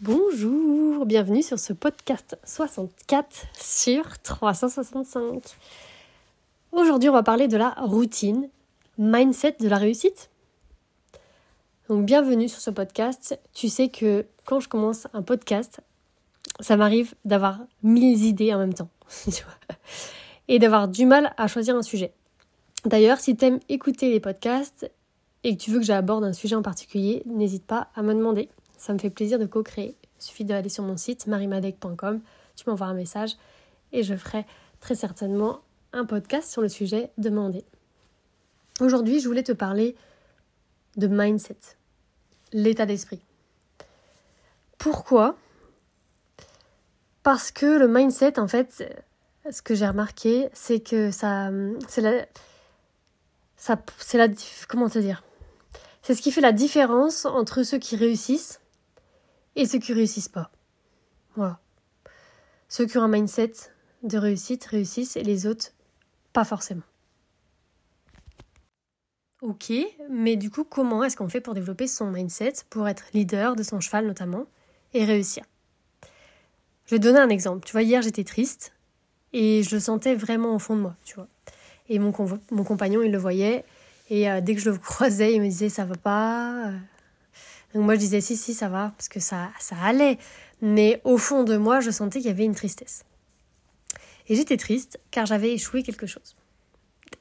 Bonjour, 0.00 1.06
bienvenue 1.06 1.42
sur 1.42 1.58
ce 1.58 1.72
podcast 1.72 2.38
64 2.44 3.46
sur 3.60 4.16
365. 4.20 5.42
Aujourd'hui, 6.70 7.08
on 7.08 7.12
va 7.12 7.24
parler 7.24 7.48
de 7.48 7.56
la 7.56 7.70
routine, 7.70 8.48
mindset 8.96 9.56
de 9.58 9.66
la 9.66 9.76
réussite. 9.76 10.30
Donc, 11.88 12.06
bienvenue 12.06 12.48
sur 12.48 12.60
ce 12.60 12.70
podcast. 12.70 13.40
Tu 13.52 13.68
sais 13.68 13.88
que 13.88 14.24
quand 14.44 14.60
je 14.60 14.68
commence 14.68 15.08
un 15.14 15.22
podcast, 15.22 15.80
ça 16.60 16.76
m'arrive 16.76 17.16
d'avoir 17.24 17.58
mille 17.82 18.24
idées 18.24 18.54
en 18.54 18.58
même 18.58 18.74
temps. 18.74 18.90
et 20.48 20.60
d'avoir 20.60 20.86
du 20.86 21.06
mal 21.06 21.34
à 21.36 21.48
choisir 21.48 21.74
un 21.74 21.82
sujet. 21.82 22.12
D'ailleurs, 22.84 23.18
si 23.18 23.36
tu 23.36 23.46
aimes 23.46 23.58
écouter 23.68 24.10
les 24.10 24.20
podcasts 24.20 24.88
et 25.42 25.56
que 25.56 25.60
tu 25.60 25.72
veux 25.72 25.80
que 25.80 25.84
j'aborde 25.84 26.22
un 26.22 26.32
sujet 26.32 26.54
en 26.54 26.62
particulier, 26.62 27.24
n'hésite 27.26 27.66
pas 27.66 27.88
à 27.96 28.02
me 28.02 28.14
demander. 28.14 28.48
Ça 28.78 28.94
me 28.94 28.98
fait 28.98 29.10
plaisir 29.10 29.38
de 29.38 29.44
co-créer. 29.46 29.96
Il 30.18 30.22
suffit 30.22 30.44
d'aller 30.44 30.68
sur 30.68 30.84
mon 30.84 30.96
site 30.96 31.26
marimadec.com, 31.26 32.20
tu 32.56 32.64
m'envoies 32.68 32.86
un 32.86 32.94
message 32.94 33.36
et 33.92 34.02
je 34.02 34.14
ferai 34.14 34.46
très 34.80 34.94
certainement 34.94 35.60
un 35.92 36.04
podcast 36.04 36.50
sur 36.50 36.62
le 36.62 36.68
sujet 36.68 37.10
demandé. 37.18 37.64
Aujourd'hui, 38.80 39.20
je 39.20 39.26
voulais 39.26 39.42
te 39.42 39.52
parler 39.52 39.96
de 40.96 41.06
mindset, 41.06 41.56
l'état 42.52 42.86
d'esprit. 42.86 43.20
Pourquoi? 44.78 45.36
Parce 47.22 47.50
que 47.50 47.66
le 47.66 47.88
mindset, 47.88 48.38
en 48.38 48.48
fait, 48.48 48.84
ce 49.50 49.62
que 49.62 49.74
j'ai 49.74 49.86
remarqué, 49.86 50.48
c'est 50.52 50.80
que 50.80 51.10
ça, 51.10 51.50
c'est 51.88 52.00
la, 52.00 52.26
ça, 53.56 53.80
c'est 53.98 54.18
la, 54.18 54.28
comment 54.68 54.88
te 54.88 54.98
dire, 54.98 55.24
c'est 56.02 56.14
ce 56.14 56.22
qui 56.22 56.32
fait 56.32 56.40
la 56.40 56.52
différence 56.52 57.24
entre 57.24 57.64
ceux 57.64 57.78
qui 57.78 57.96
réussissent 57.96 58.60
et 59.58 59.66
ceux 59.66 59.80
qui 59.80 59.92
réussissent 59.92 60.28
pas. 60.28 60.50
Voilà. 61.34 61.58
Ceux 62.68 62.86
qui 62.86 62.96
ont 62.96 63.02
un 63.02 63.08
mindset 63.08 63.52
de 64.04 64.16
réussite 64.16 64.64
réussissent 64.64 65.16
et 65.16 65.24
les 65.24 65.46
autres 65.46 65.72
pas 66.32 66.44
forcément. 66.44 66.82
Ok, 69.42 69.72
mais 70.10 70.36
du 70.36 70.50
coup, 70.50 70.64
comment 70.64 71.02
est-ce 71.02 71.16
qu'on 71.16 71.28
fait 71.28 71.40
pour 71.40 71.54
développer 71.54 71.88
son 71.88 72.10
mindset, 72.10 72.54
pour 72.70 72.88
être 72.88 73.06
leader 73.14 73.56
de 73.56 73.62
son 73.62 73.80
cheval 73.80 74.06
notamment, 74.06 74.46
et 74.94 75.04
réussir? 75.04 75.44
Je 76.86 76.94
vais 76.94 76.98
donner 77.00 77.18
un 77.18 77.28
exemple. 77.28 77.64
Tu 77.66 77.72
vois, 77.72 77.82
hier 77.82 78.02
j'étais 78.02 78.24
triste, 78.24 78.72
et 79.32 79.62
je 79.62 79.74
le 79.74 79.80
sentais 79.80 80.14
vraiment 80.14 80.54
au 80.54 80.58
fond 80.58 80.76
de 80.76 80.82
moi, 80.82 80.96
tu 81.04 81.16
vois. 81.16 81.28
Et 81.88 81.98
mon, 81.98 82.12
mon 82.50 82.64
compagnon, 82.64 83.02
il 83.02 83.10
le 83.10 83.18
voyait. 83.18 83.64
Et 84.10 84.30
euh, 84.30 84.40
dès 84.40 84.54
que 84.54 84.60
je 84.60 84.70
le 84.70 84.78
croisais, 84.78 85.34
il 85.34 85.40
me 85.40 85.48
disait 85.48 85.68
ça 85.68 85.84
va 85.84 85.96
pas. 85.96 86.72
Donc 87.78 87.84
moi 87.84 87.94
je 87.94 88.00
disais 88.00 88.20
si 88.20 88.36
si 88.36 88.54
ça 88.54 88.68
va 88.68 88.92
parce 88.96 89.08
que 89.08 89.20
ça 89.20 89.52
allait. 89.84 90.18
Mais 90.60 91.00
au 91.04 91.16
fond 91.16 91.44
de 91.44 91.56
moi, 91.56 91.78
je 91.78 91.92
sentais 91.92 92.18
qu'il 92.18 92.26
y 92.26 92.32
avait 92.32 92.44
une 92.44 92.56
tristesse. 92.56 93.04
Et 94.26 94.34
j'étais 94.34 94.56
triste 94.56 94.98
car 95.12 95.26
j'avais 95.26 95.52
échoué 95.52 95.84
quelque 95.84 96.04
chose. 96.04 96.36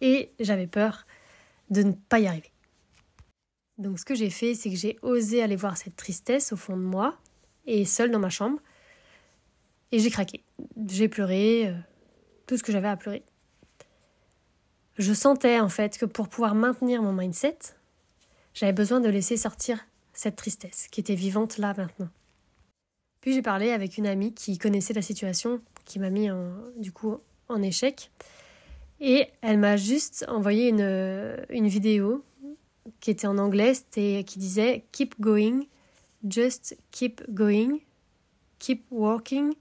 Et 0.01 0.31
j'avais 0.39 0.65
peur 0.65 1.05
de 1.69 1.83
ne 1.83 1.91
pas 1.91 2.17
y 2.17 2.25
arriver. 2.25 2.51
Donc 3.77 3.99
ce 3.99 4.05
que 4.05 4.15
j'ai 4.15 4.31
fait, 4.31 4.55
c'est 4.55 4.71
que 4.71 4.75
j'ai 4.75 4.97
osé 5.03 5.43
aller 5.43 5.55
voir 5.55 5.77
cette 5.77 5.95
tristesse 5.95 6.51
au 6.51 6.57
fond 6.57 6.75
de 6.75 6.81
moi 6.81 7.15
et 7.67 7.85
seule 7.85 8.09
dans 8.09 8.17
ma 8.17 8.31
chambre. 8.31 8.57
Et 9.91 9.99
j'ai 9.99 10.09
craqué. 10.09 10.43
J'ai 10.87 11.07
pleuré, 11.07 11.67
euh, 11.67 11.75
tout 12.47 12.57
ce 12.57 12.63
que 12.63 12.71
j'avais 12.71 12.87
à 12.87 12.97
pleurer. 12.97 13.21
Je 14.97 15.13
sentais 15.13 15.59
en 15.59 15.69
fait 15.69 15.99
que 15.99 16.05
pour 16.07 16.29
pouvoir 16.29 16.55
maintenir 16.55 17.03
mon 17.03 17.13
mindset, 17.13 17.59
j'avais 18.55 18.73
besoin 18.73 18.99
de 18.99 19.09
laisser 19.09 19.37
sortir 19.37 19.85
cette 20.17 20.35
tristesse 20.35 20.87
qui 20.91 20.99
était 20.99 21.15
vivante 21.15 21.57
là 21.57 21.73
maintenant. 21.77 22.09
Puis 23.21 23.33
j'ai 23.33 23.41
parlé 23.41 23.71
avec 23.71 23.97
une 23.97 24.07
amie 24.07 24.33
qui 24.33 24.57
connaissait 24.57 24.93
la 24.93 25.01
situation, 25.01 25.61
qui 25.85 25.99
m'a 25.99 26.09
mis 26.09 26.31
en, 26.31 26.51
du 26.77 26.91
coup 26.91 27.17
en 27.49 27.61
échec. 27.61 28.11
Et 28.99 29.27
elle 29.41 29.59
m'a 29.59 29.77
juste 29.77 30.25
envoyé 30.27 30.69
une, 30.69 31.67
vidéo 31.67 32.23
qui 32.99 33.11
était 33.11 33.27
en 33.27 33.37
anglais 33.37 33.73
et 33.95 34.23
qui 34.23 34.39
disait 34.39 34.85
Keep 34.91 35.19
going, 35.19 35.61
just 36.27 36.75
keep 36.91 37.21
going, 37.29 37.79
keep 38.59 38.85
walking, 38.89 39.53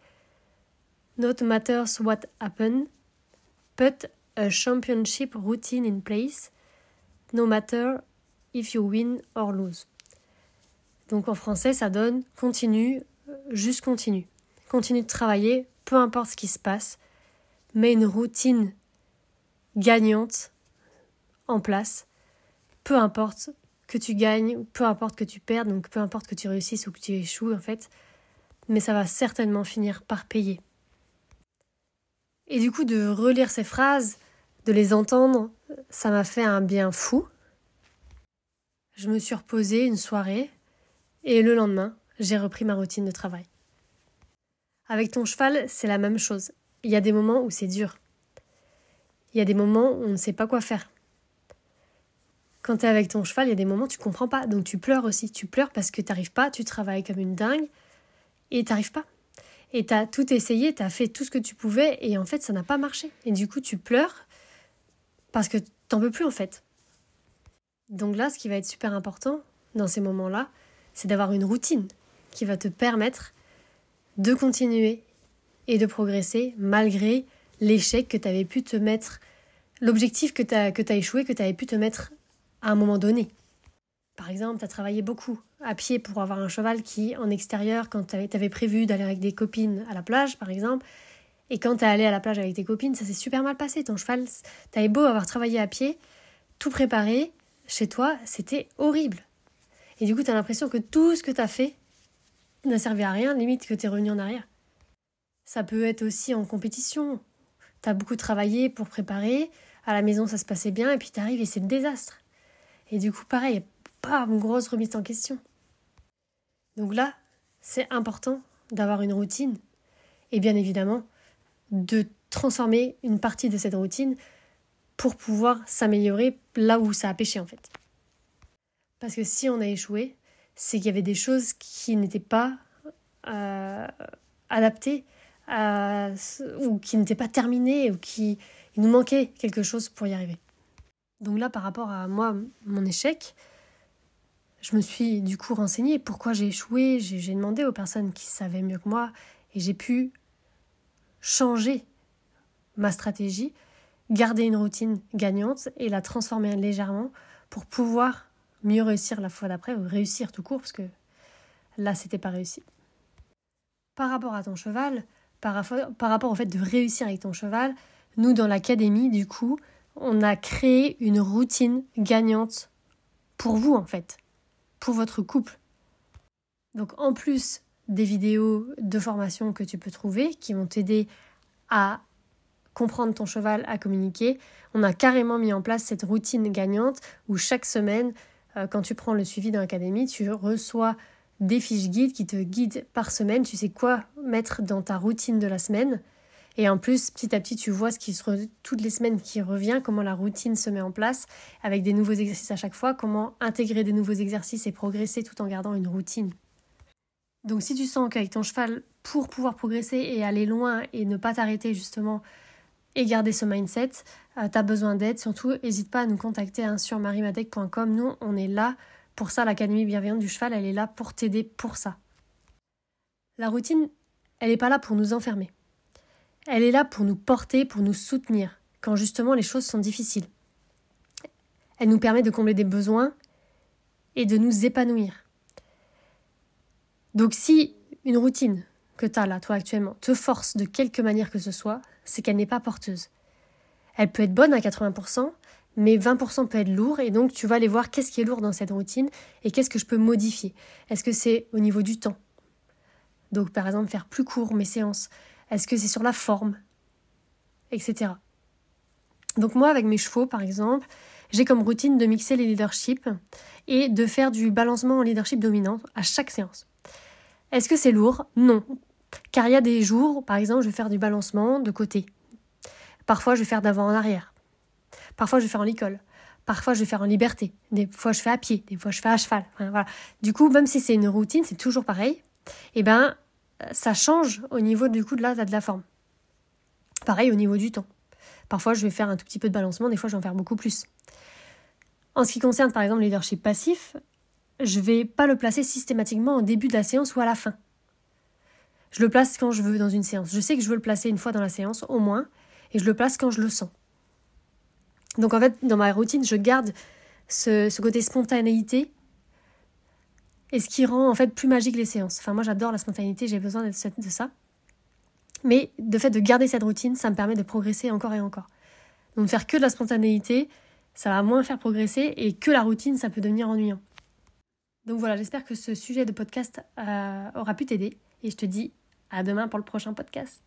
Not 1.18 1.42
matters 1.42 1.98
what 1.98 2.26
happened, 2.40 2.88
put 3.76 4.04
a 4.36 4.50
championship 4.50 5.34
routine 5.34 5.86
in 5.86 6.02
place, 6.02 6.50
no 7.32 7.46
matter 7.46 8.02
if 8.52 8.74
you 8.74 8.82
win 8.82 9.22
or 9.34 9.50
lose. 9.50 9.86
Donc 11.08 11.28
en 11.28 11.34
français, 11.34 11.72
ça 11.72 11.90
donne 11.90 12.22
continue, 12.36 13.02
juste 13.50 13.82
continue. 13.82 14.26
Continue 14.68 15.02
de 15.02 15.06
travailler, 15.06 15.66
peu 15.84 15.96
importe 15.96 16.30
ce 16.30 16.36
qui 16.36 16.48
se 16.48 16.58
passe, 16.58 16.98
mets 17.74 17.92
une 17.92 18.06
routine 18.06 18.72
gagnante 19.76 20.50
en 21.46 21.60
place, 21.60 22.06
peu 22.82 22.96
importe 22.96 23.50
que 23.86 23.98
tu 23.98 24.14
gagnes, 24.14 24.64
peu 24.72 24.84
importe 24.84 25.16
que 25.16 25.24
tu 25.24 25.38
perdes, 25.38 25.68
donc 25.68 25.88
peu 25.88 26.00
importe 26.00 26.26
que 26.26 26.34
tu 26.34 26.48
réussisses 26.48 26.86
ou 26.88 26.92
que 26.92 26.98
tu 26.98 27.12
échoues 27.12 27.54
en 27.54 27.60
fait, 27.60 27.88
mais 28.68 28.80
ça 28.80 28.92
va 28.92 29.06
certainement 29.06 29.64
finir 29.64 30.02
par 30.02 30.26
payer. 30.26 30.60
Et 32.48 32.58
du 32.58 32.70
coup, 32.70 32.84
de 32.84 33.08
relire 33.08 33.50
ces 33.50 33.64
phrases, 33.64 34.18
de 34.66 34.72
les 34.72 34.92
entendre, 34.92 35.50
ça 35.90 36.10
m'a 36.10 36.24
fait 36.24 36.44
un 36.44 36.60
bien 36.60 36.90
fou. 36.92 37.26
Je 38.94 39.08
me 39.08 39.18
suis 39.18 39.34
reposée 39.34 39.84
une 39.84 39.96
soirée 39.96 40.50
et 41.26 41.42
le 41.42 41.54
lendemain, 41.54 41.94
j'ai 42.18 42.38
repris 42.38 42.64
ma 42.64 42.74
routine 42.74 43.04
de 43.04 43.10
travail. 43.10 43.44
Avec 44.88 45.10
ton 45.10 45.26
cheval, 45.26 45.64
c'est 45.68 45.86
la 45.86 45.98
même 45.98 46.18
chose. 46.18 46.52
Il 46.82 46.90
y 46.90 46.96
a 46.96 47.02
des 47.02 47.12
moments 47.12 47.42
où 47.42 47.50
c'est 47.50 47.66
dur. 47.66 47.98
Il 49.34 49.38
y 49.38 49.40
a 49.42 49.44
des 49.44 49.52
moments 49.52 49.90
où 49.90 50.04
on 50.04 50.08
ne 50.08 50.16
sait 50.16 50.32
pas 50.32 50.46
quoi 50.46 50.62
faire. 50.62 50.90
Quand 52.62 52.78
tu 52.78 52.86
es 52.86 52.88
avec 52.88 53.08
ton 53.08 53.22
cheval, 53.24 53.48
il 53.48 53.50
y 53.50 53.52
a 53.52 53.56
des 53.56 53.66
moments 53.66 53.84
où 53.84 53.88
tu 53.88 53.98
comprends 53.98 54.28
pas. 54.28 54.46
Donc 54.46 54.64
tu 54.64 54.78
pleures 54.78 55.04
aussi. 55.04 55.30
Tu 55.30 55.46
pleures 55.46 55.70
parce 55.70 55.90
que 55.90 56.00
tu 56.00 56.10
n'arrives 56.10 56.32
pas, 56.32 56.50
tu 56.50 56.64
travailles 56.64 57.04
comme 57.04 57.18
une 57.18 57.34
dingue 57.34 57.68
et 58.50 58.64
tu 58.64 58.72
n'arrives 58.72 58.92
pas 58.92 59.04
et 59.72 59.84
tu 59.84 59.92
as 59.92 60.06
tout 60.06 60.32
essayé, 60.32 60.74
tu 60.74 60.82
as 60.82 60.90
fait 60.90 61.08
tout 61.08 61.24
ce 61.24 61.30
que 61.30 61.38
tu 61.38 61.54
pouvais 61.54 61.98
et 62.00 62.16
en 62.16 62.24
fait 62.24 62.42
ça 62.42 62.52
n'a 62.52 62.62
pas 62.62 62.78
marché. 62.78 63.10
Et 63.24 63.32
du 63.32 63.48
coup 63.48 63.60
tu 63.60 63.76
pleures 63.76 64.26
parce 65.32 65.48
que 65.48 65.58
t'en 65.88 66.00
peux 66.00 66.10
plus 66.10 66.24
en 66.24 66.30
fait. 66.30 66.62
Donc 67.88 68.16
là, 68.16 68.30
ce 68.30 68.38
qui 68.38 68.48
va 68.48 68.56
être 68.56 68.66
super 68.66 68.94
important 68.94 69.40
dans 69.74 69.86
ces 69.86 70.00
moments-là, 70.00 70.48
c'est 70.96 71.08
d'avoir 71.08 71.32
une 71.32 71.44
routine 71.44 71.86
qui 72.32 72.46
va 72.46 72.56
te 72.56 72.68
permettre 72.68 73.34
de 74.16 74.32
continuer 74.32 75.02
et 75.68 75.76
de 75.76 75.84
progresser 75.84 76.54
malgré 76.56 77.26
l'échec 77.60 78.08
que 78.08 78.16
tu 78.16 78.26
avais 78.26 78.46
pu 78.46 78.62
te 78.62 78.76
mettre, 78.76 79.20
l'objectif 79.82 80.32
que 80.32 80.42
tu 80.42 80.54
as, 80.54 80.96
échoué, 80.96 81.24
que 81.24 81.34
tu 81.34 81.42
avais 81.42 81.52
pu 81.52 81.66
te 81.66 81.76
mettre 81.76 82.12
à 82.62 82.70
un 82.70 82.74
moment 82.74 82.96
donné. 82.96 83.28
Par 84.16 84.30
exemple, 84.30 84.58
tu 84.58 84.64
as 84.64 84.68
travaillé 84.68 85.02
beaucoup 85.02 85.38
à 85.62 85.74
pied 85.74 85.98
pour 85.98 86.22
avoir 86.22 86.38
un 86.38 86.48
cheval 86.48 86.82
qui, 86.82 87.14
en 87.16 87.28
extérieur, 87.28 87.90
quand 87.90 88.04
tu 88.04 88.16
avais, 88.16 88.48
prévu 88.48 88.86
d'aller 88.86 89.04
avec 89.04 89.20
des 89.20 89.32
copines 89.32 89.84
à 89.90 89.94
la 89.94 90.02
plage, 90.02 90.38
par 90.38 90.48
exemple, 90.48 90.86
et 91.50 91.58
quand 91.58 91.76
tu 91.76 91.84
es 91.84 91.88
allé 91.88 92.06
à 92.06 92.10
la 92.10 92.20
plage 92.20 92.38
avec 92.38 92.54
tes 92.54 92.64
copines, 92.64 92.94
ça 92.94 93.04
s'est 93.04 93.12
super 93.12 93.42
mal 93.42 93.56
passé. 93.56 93.84
Ton 93.84 93.98
cheval, 93.98 94.24
tu 94.72 94.88
beau 94.88 95.02
avoir 95.02 95.26
travaillé 95.26 95.60
à 95.60 95.66
pied, 95.66 95.98
tout 96.58 96.70
préparé, 96.70 97.32
chez 97.66 97.86
toi, 97.86 98.16
c'était 98.24 98.66
horrible. 98.78 99.26
Et 99.98 100.06
du 100.06 100.14
coup, 100.14 100.22
tu 100.22 100.30
as 100.30 100.34
l'impression 100.34 100.68
que 100.68 100.78
tout 100.78 101.16
ce 101.16 101.22
que 101.22 101.30
tu 101.30 101.40
as 101.40 101.48
fait 101.48 101.76
n'a 102.64 102.78
servi 102.78 103.02
à 103.02 103.12
rien, 103.12 103.34
limite 103.34 103.66
que 103.66 103.74
tu 103.74 103.86
es 103.86 103.88
revenu 103.88 104.10
en 104.10 104.18
arrière. 104.18 104.46
Ça 105.44 105.62
peut 105.62 105.84
être 105.84 106.02
aussi 106.02 106.34
en 106.34 106.44
compétition. 106.44 107.20
Tu 107.82 107.88
as 107.88 107.94
beaucoup 107.94 108.16
travaillé 108.16 108.68
pour 108.68 108.88
préparer, 108.88 109.50
à 109.84 109.92
la 109.94 110.02
maison 110.02 110.26
ça 110.26 110.38
se 110.38 110.44
passait 110.44 110.72
bien, 110.72 110.92
et 110.92 110.98
puis 110.98 111.10
tu 111.12 111.20
arrives 111.20 111.40
et 111.40 111.46
c'est 111.46 111.60
le 111.60 111.66
désastre. 111.66 112.18
Et 112.90 112.98
du 112.98 113.12
coup, 113.12 113.24
pareil, 113.24 113.62
une 114.28 114.38
grosse 114.38 114.68
remise 114.68 114.94
en 114.94 115.02
question. 115.02 115.38
Donc 116.76 116.94
là, 116.94 117.14
c'est 117.60 117.86
important 117.90 118.40
d'avoir 118.70 119.02
une 119.02 119.12
routine 119.12 119.56
et 120.32 120.40
bien 120.40 120.54
évidemment 120.56 121.02
de 121.70 122.06
transformer 122.30 122.96
une 123.02 123.18
partie 123.18 123.48
de 123.48 123.56
cette 123.56 123.74
routine 123.74 124.16
pour 124.96 125.16
pouvoir 125.16 125.60
s'améliorer 125.66 126.38
là 126.54 126.78
où 126.78 126.92
ça 126.92 127.08
a 127.08 127.14
péché 127.14 127.40
en 127.40 127.46
fait. 127.46 127.68
Parce 128.98 129.14
que 129.14 129.24
si 129.24 129.48
on 129.48 129.60
a 129.60 129.66
échoué, 129.66 130.16
c'est 130.54 130.78
qu'il 130.78 130.86
y 130.86 130.90
avait 130.90 131.02
des 131.02 131.14
choses 131.14 131.52
qui 131.52 131.96
n'étaient 131.96 132.18
pas 132.18 132.58
euh, 133.26 133.86
adaptées 134.48 135.04
ou 135.48 136.78
qui 136.78 136.96
n'étaient 136.96 137.14
pas 137.14 137.28
terminées 137.28 137.90
ou 137.92 137.96
qui 137.98 138.38
nous 138.76 138.88
manquait 138.88 139.28
quelque 139.38 139.62
chose 139.62 139.88
pour 139.88 140.06
y 140.06 140.14
arriver. 140.14 140.38
Donc 141.20 141.38
là, 141.38 141.48
par 141.50 141.62
rapport 141.62 141.90
à 141.90 142.08
moi, 142.08 142.34
mon 142.64 142.84
échec, 142.84 143.34
je 144.60 144.74
me 144.74 144.80
suis 144.80 145.22
du 145.22 145.38
coup 145.38 145.54
renseignée 145.54 145.98
pourquoi 145.98 146.32
j'ai 146.32 146.48
échoué, 146.48 146.98
j'ai 147.00 147.34
demandé 147.34 147.64
aux 147.64 147.72
personnes 147.72 148.12
qui 148.12 148.26
savaient 148.26 148.62
mieux 148.62 148.78
que 148.78 148.88
moi 148.88 149.12
et 149.54 149.60
j'ai 149.60 149.74
pu 149.74 150.12
changer 151.20 151.84
ma 152.76 152.92
stratégie, 152.92 153.54
garder 154.10 154.42
une 154.42 154.56
routine 154.56 155.00
gagnante 155.14 155.68
et 155.76 155.88
la 155.88 156.02
transformer 156.02 156.56
légèrement 156.56 157.12
pour 157.48 157.64
pouvoir 157.64 158.25
mieux 158.66 158.82
réussir 158.82 159.20
la 159.20 159.28
fois 159.28 159.48
d'après 159.48 159.74
ou 159.74 159.86
réussir 159.86 160.32
tout 160.32 160.42
court 160.42 160.58
parce 160.58 160.72
que 160.72 160.82
là 161.78 161.94
c'était 161.94 162.18
pas 162.18 162.30
réussi. 162.30 162.62
par 163.94 164.10
rapport 164.10 164.34
à 164.34 164.42
ton 164.42 164.56
cheval, 164.56 165.04
par, 165.40 165.54
rapport 165.54 166.30
au 166.30 166.34
fait 166.34 166.46
de 166.46 166.58
réussir 166.58 167.06
avec 167.06 167.20
ton 167.20 167.32
cheval, 167.32 167.74
nous, 168.16 168.32
dans 168.32 168.46
l'académie, 168.46 169.10
du 169.10 169.26
coup, 169.26 169.58
on 169.94 170.22
a 170.22 170.36
créé 170.36 170.96
une 171.00 171.20
routine 171.20 171.82
gagnante 171.98 172.70
pour 173.36 173.56
vous, 173.56 173.74
en 173.74 173.84
fait, 173.84 174.16
pour 174.80 174.94
votre 174.94 175.22
couple. 175.22 175.58
Donc, 176.74 176.98
en 176.98 177.12
plus 177.12 177.62
des 177.88 178.04
vidéos 178.04 178.66
de 178.78 178.98
formation 178.98 179.52
que 179.52 179.64
tu 179.64 179.78
peux 179.78 179.90
trouver 179.90 180.30
qui 180.34 180.54
vont 180.54 180.66
t'aider 180.66 181.08
à 181.68 182.00
comprendre 182.74 183.14
ton 183.14 183.26
cheval, 183.26 183.64
à 183.68 183.78
communiquer, 183.78 184.38
on 184.74 184.82
a 184.82 184.92
carrément 184.92 185.38
mis 185.38 185.52
en 185.52 185.62
place 185.62 185.84
cette 185.84 186.02
routine 186.02 186.50
gagnante 186.50 187.00
où 187.28 187.36
chaque 187.36 187.64
semaine, 187.64 188.12
quand 188.70 188.82
tu 188.82 188.94
prends 188.94 189.14
le 189.14 189.24
suivi 189.24 189.50
dans 189.50 189.60
l'académie, 189.60 190.06
tu 190.06 190.30
reçois 190.30 190.96
des 191.40 191.60
fiches 191.60 191.88
guides 191.88 192.12
qui 192.12 192.26
te 192.26 192.36
guident 192.36 192.84
par 192.92 193.10
semaine. 193.10 193.42
Tu 193.42 193.56
sais 193.56 193.68
quoi 193.68 194.04
mettre 194.22 194.62
dans 194.62 194.82
ta 194.82 194.96
routine 194.96 195.38
de 195.38 195.46
la 195.46 195.58
semaine. 195.58 196.00
Et 196.58 196.68
en 196.68 196.78
plus, 196.78 197.10
petit 197.10 197.34
à 197.34 197.40
petit, 197.40 197.56
tu 197.56 197.70
vois 197.70 197.90
ce 197.90 197.98
qui 197.98 198.14
se 198.14 198.48
toutes 198.62 198.80
les 198.80 198.90
semaines 198.90 199.20
qui 199.20 199.42
revient, 199.42 199.80
comment 199.84 200.02
la 200.02 200.14
routine 200.14 200.56
se 200.56 200.70
met 200.70 200.80
en 200.80 200.90
place, 200.90 201.26
avec 201.62 201.82
des 201.82 201.92
nouveaux 201.92 202.14
exercices 202.14 202.50
à 202.50 202.56
chaque 202.56 202.74
fois, 202.74 202.94
comment 202.94 203.34
intégrer 203.40 203.84
des 203.84 203.92
nouveaux 203.92 204.14
exercices 204.14 204.66
et 204.66 204.72
progresser 204.72 205.22
tout 205.22 205.40
en 205.42 205.46
gardant 205.46 205.74
une 205.74 205.86
routine. 205.86 206.30
Donc 207.44 207.62
si 207.62 207.74
tu 207.74 207.84
sens 207.84 208.08
qu'avec 208.10 208.30
ton 208.30 208.42
cheval, 208.42 208.82
pour 209.02 209.28
pouvoir 209.28 209.54
progresser 209.54 209.98
et 209.98 210.24
aller 210.24 210.46
loin 210.46 210.82
et 210.92 211.04
ne 211.04 211.16
pas 211.16 211.34
t'arrêter 211.34 211.74
justement 211.74 212.22
et 212.96 213.04
garder 213.04 213.30
ce 213.30 213.44
mindset, 213.44 213.90
euh, 214.38 214.48
tu 214.48 214.58
as 214.58 214.62
besoin 214.62 214.96
d'aide, 214.96 215.20
surtout 215.20 215.52
n'hésite 215.62 215.90
pas 215.90 216.00
à 216.00 216.06
nous 216.06 216.16
contacter 216.16 216.64
hein, 216.64 216.78
sur 216.78 216.98
marimadec.com. 216.98 217.94
Nous, 217.94 218.14
on 218.20 218.36
est 218.36 218.48
là 218.48 218.76
pour 219.14 219.30
ça, 219.30 219.44
l'Académie 219.44 219.84
bienveillante 219.84 220.18
du 220.18 220.28
cheval, 220.28 220.52
elle 220.52 220.64
est 220.64 220.72
là 220.72 220.86
pour 220.86 221.14
t'aider 221.14 221.44
pour 221.44 221.76
ça. 221.76 221.96
La 223.38 223.48
routine, 223.48 223.88
elle 224.40 224.50
n'est 224.50 224.56
pas 224.56 224.68
là 224.68 224.78
pour 224.78 224.96
nous 224.96 225.12
enfermer. 225.12 225.50
Elle 226.46 226.62
est 226.62 226.70
là 226.70 226.84
pour 226.84 227.04
nous 227.04 227.16
porter, 227.16 227.64
pour 227.64 227.82
nous 227.82 227.94
soutenir, 227.94 228.58
quand 228.80 228.96
justement 228.96 229.34
les 229.34 229.42
choses 229.42 229.64
sont 229.64 229.78
difficiles. 229.78 230.26
Elle 231.78 231.90
nous 231.90 231.98
permet 231.98 232.22
de 232.22 232.30
combler 232.30 232.54
des 232.54 232.64
besoins 232.64 233.14
et 234.16 234.24
de 234.24 234.38
nous 234.38 234.64
épanouir. 234.64 235.24
Donc 237.14 237.34
si 237.34 237.74
une 238.04 238.16
routine 238.16 238.64
que 238.96 239.06
tu 239.06 239.18
as 239.18 239.26
là, 239.26 239.40
toi 239.40 239.56
actuellement, 239.56 239.96
te 240.00 240.14
force 240.14 240.56
de 240.56 240.64
quelque 240.64 241.02
manière 241.02 241.30
que 241.30 241.38
ce 241.38 241.50
soit, 241.50 241.80
c'est 242.04 242.22
qu'elle 242.22 242.36
n'est 242.36 242.46
pas 242.46 242.60
porteuse. 242.60 243.08
Elle 243.96 244.10
peut 244.10 244.22
être 244.22 244.34
bonne 244.34 244.52
à 244.52 244.58
80%, 244.58 245.30
mais 245.76 245.96
20% 245.96 246.48
peut 246.48 246.58
être 246.58 246.68
lourd 246.68 247.00
et 247.00 247.10
donc 247.10 247.32
tu 247.32 247.46
vas 247.46 247.56
aller 247.56 247.68
voir 247.68 247.90
qu'est-ce 247.90 248.10
qui 248.10 248.20
est 248.20 248.24
lourd 248.24 248.40
dans 248.40 248.52
cette 248.52 248.70
routine 248.70 249.08
et 249.44 249.50
qu'est-ce 249.50 249.70
que 249.70 249.78
je 249.78 249.86
peux 249.86 249.98
modifier. 249.98 250.54
Est-ce 250.90 251.04
que 251.04 251.12
c'est 251.12 251.46
au 251.52 251.58
niveau 251.58 251.82
du 251.82 251.98
temps? 251.98 252.16
Donc 253.32 253.50
par 253.50 253.66
exemple 253.66 253.88
faire 253.88 254.06
plus 254.06 254.24
court 254.24 254.54
mes 254.54 254.64
séances. 254.64 255.08
Est-ce 255.50 255.66
que 255.66 255.76
c'est 255.76 255.88
sur 255.88 256.02
la 256.02 256.12
forme? 256.12 256.56
Etc. 257.70 258.12
Donc 259.36 259.54
moi 259.54 259.68
avec 259.68 259.84
mes 259.84 259.98
chevaux 259.98 260.26
par 260.26 260.42
exemple, 260.42 260.86
j'ai 261.30 261.44
comme 261.44 261.62
routine 261.62 261.98
de 261.98 262.06
mixer 262.06 262.36
les 262.36 262.46
leaderships 262.46 263.08
et 263.66 263.88
de 263.88 264.06
faire 264.06 264.30
du 264.30 264.50
balancement 264.50 264.98
en 264.98 265.02
leadership 265.02 265.40
dominant 265.40 265.80
à 265.94 266.02
chaque 266.02 266.30
séance. 266.30 266.66
Est-ce 267.52 267.68
que 267.68 267.76
c'est 267.76 267.92
lourd? 267.92 268.26
Non. 268.36 268.64
Car 269.32 269.46
il 269.48 269.52
y 269.52 269.56
a 269.56 269.60
des 269.60 269.82
jours, 269.82 270.24
par 270.24 270.36
exemple, 270.36 270.62
je 270.62 270.68
vais 270.68 270.74
faire 270.74 270.88
du 270.88 270.98
balancement 270.98 271.60
de 271.60 271.70
côté. 271.70 272.06
Parfois, 273.06 273.34
je 273.34 273.40
vais 273.40 273.46
faire 273.46 273.62
d'avant 273.62 273.86
en 273.86 273.94
arrière. 273.94 274.32
Parfois, 275.16 275.38
je 275.38 275.44
vais 275.44 275.50
faire 275.50 275.60
en 275.60 275.64
l'école. 275.64 276.00
Parfois, 276.44 276.74
je 276.74 276.80
vais 276.80 276.86
faire 276.86 277.02
en 277.02 277.06
liberté. 277.06 277.52
Des 277.72 277.86
fois, 277.86 278.12
je 278.12 278.20
fais 278.20 278.30
à 278.30 278.38
pied. 278.38 278.64
Des 278.68 278.76
fois, 278.76 278.90
je 278.90 279.00
fais 279.00 279.08
à 279.08 279.16
cheval. 279.16 279.44
Du 280.22 280.32
coup, 280.32 280.48
même 280.48 280.66
si 280.66 280.80
c'est 280.80 280.94
une 280.94 281.08
routine, 281.08 281.44
c'est 281.44 281.56
toujours 281.56 281.84
pareil. 281.84 282.22
Eh 282.74 282.82
ben, 282.82 283.16
ça 283.72 283.94
change 283.94 284.42
au 284.50 284.60
niveau 284.60 284.88
du 284.88 285.04
coup 285.04 285.16
de 285.16 285.22
la, 285.22 285.34
de 285.34 285.50
la 285.50 285.60
forme. 285.60 285.82
Pareil 287.04 287.30
au 287.30 287.34
niveau 287.34 287.56
du 287.56 287.72
temps. 287.72 287.86
Parfois, 288.48 288.74
je 288.74 288.82
vais 288.82 288.90
faire 288.90 289.08
un 289.08 289.16
tout 289.16 289.24
petit 289.24 289.38
peu 289.38 289.48
de 289.48 289.54
balancement. 289.54 289.88
Des 289.88 289.96
fois, 289.96 290.08
je 290.08 290.14
vais 290.14 290.18
en 290.18 290.22
faire 290.22 290.34
beaucoup 290.34 290.56
plus. 290.56 290.84
En 292.14 292.24
ce 292.24 292.32
qui 292.32 292.38
concerne, 292.38 292.72
par 292.72 292.82
exemple, 292.82 293.00
le 293.00 293.06
leadership 293.06 293.42
passif, 293.42 293.96
je 294.60 294.80
vais 294.80 295.04
pas 295.04 295.26
le 295.26 295.36
placer 295.36 295.62
systématiquement 295.62 296.36
au 296.36 296.42
début 296.42 296.68
de 296.68 296.72
la 296.72 296.82
séance 296.82 297.14
ou 297.14 297.20
à 297.20 297.24
la 297.24 297.34
fin. 297.34 297.54
Je 298.90 299.02
le 299.02 299.08
place 299.08 299.36
quand 299.38 299.50
je 299.50 299.62
veux 299.62 299.78
dans 299.78 299.88
une 299.88 300.02
séance. 300.02 300.32
Je 300.32 300.40
sais 300.40 300.56
que 300.56 300.62
je 300.62 300.68
veux 300.68 300.74
le 300.74 300.80
placer 300.80 301.08
une 301.08 301.18
fois 301.18 301.32
dans 301.32 301.40
la 301.40 301.48
séance, 301.48 301.84
au 301.88 301.98
moins, 301.98 302.26
et 302.72 302.78
je 302.78 302.84
le 302.84 302.94
place 302.94 303.16
quand 303.16 303.30
je 303.30 303.40
le 303.40 303.48
sens. 303.48 303.70
Donc 305.18 305.34
en 305.34 305.40
fait, 305.40 305.56
dans 305.62 305.76
ma 305.76 305.92
routine, 305.92 306.24
je 306.24 306.36
garde 306.36 306.72
ce, 307.28 307.80
côté 307.80 308.00
spontanéité 308.02 308.90
et 310.52 310.60
ce 310.60 310.68
qui 310.68 310.86
rend 310.86 311.10
en 311.10 311.14
fait 311.14 311.28
plus 311.28 311.48
magique 311.48 311.76
les 311.76 311.84
séances. 311.84 312.18
Enfin, 312.20 312.34
moi 312.34 312.42
j'adore 312.42 312.72
la 312.72 312.78
spontanéité, 312.78 313.26
j'ai 313.26 313.40
besoin 313.40 313.66
de 313.66 313.72
ça. 313.72 314.30
Mais 315.44 315.70
de 315.78 315.98
fait 315.98 316.10
de 316.10 316.20
garder 316.20 316.48
cette 316.48 316.62
routine, 316.62 316.96
ça 316.96 317.10
me 317.10 317.16
permet 317.16 317.34
de 317.34 317.42
progresser 317.42 317.90
encore 317.90 318.14
et 318.14 318.20
encore. 318.20 318.46
Donc 319.16 319.28
faire 319.28 319.46
que 319.46 319.56
de 319.56 319.62
la 319.62 319.70
spontanéité, 319.70 320.48
ça 320.94 321.10
va 321.10 321.22
moins 321.22 321.42
faire 321.42 321.58
progresser 321.58 322.14
et 322.16 322.32
que 322.34 322.50
la 322.50 322.62
routine, 322.62 322.96
ça 322.96 323.10
peut 323.10 323.20
devenir 323.20 323.48
ennuyant. 323.48 323.80
Donc 324.86 325.00
voilà, 325.00 325.16
j'espère 325.16 325.44
que 325.44 325.54
ce 325.54 325.74
sujet 325.74 326.04
de 326.04 326.12
podcast 326.12 326.60
euh, 326.78 327.28
aura 327.34 327.54
pu 327.54 327.66
t'aider 327.66 327.96
et 328.26 328.30
je 328.30 328.36
te 328.36 328.46
dis 328.46 328.72
à 329.10 329.22
demain 329.22 329.48
pour 329.48 329.58
le 329.58 329.64
prochain 329.64 329.94
podcast. 329.94 330.42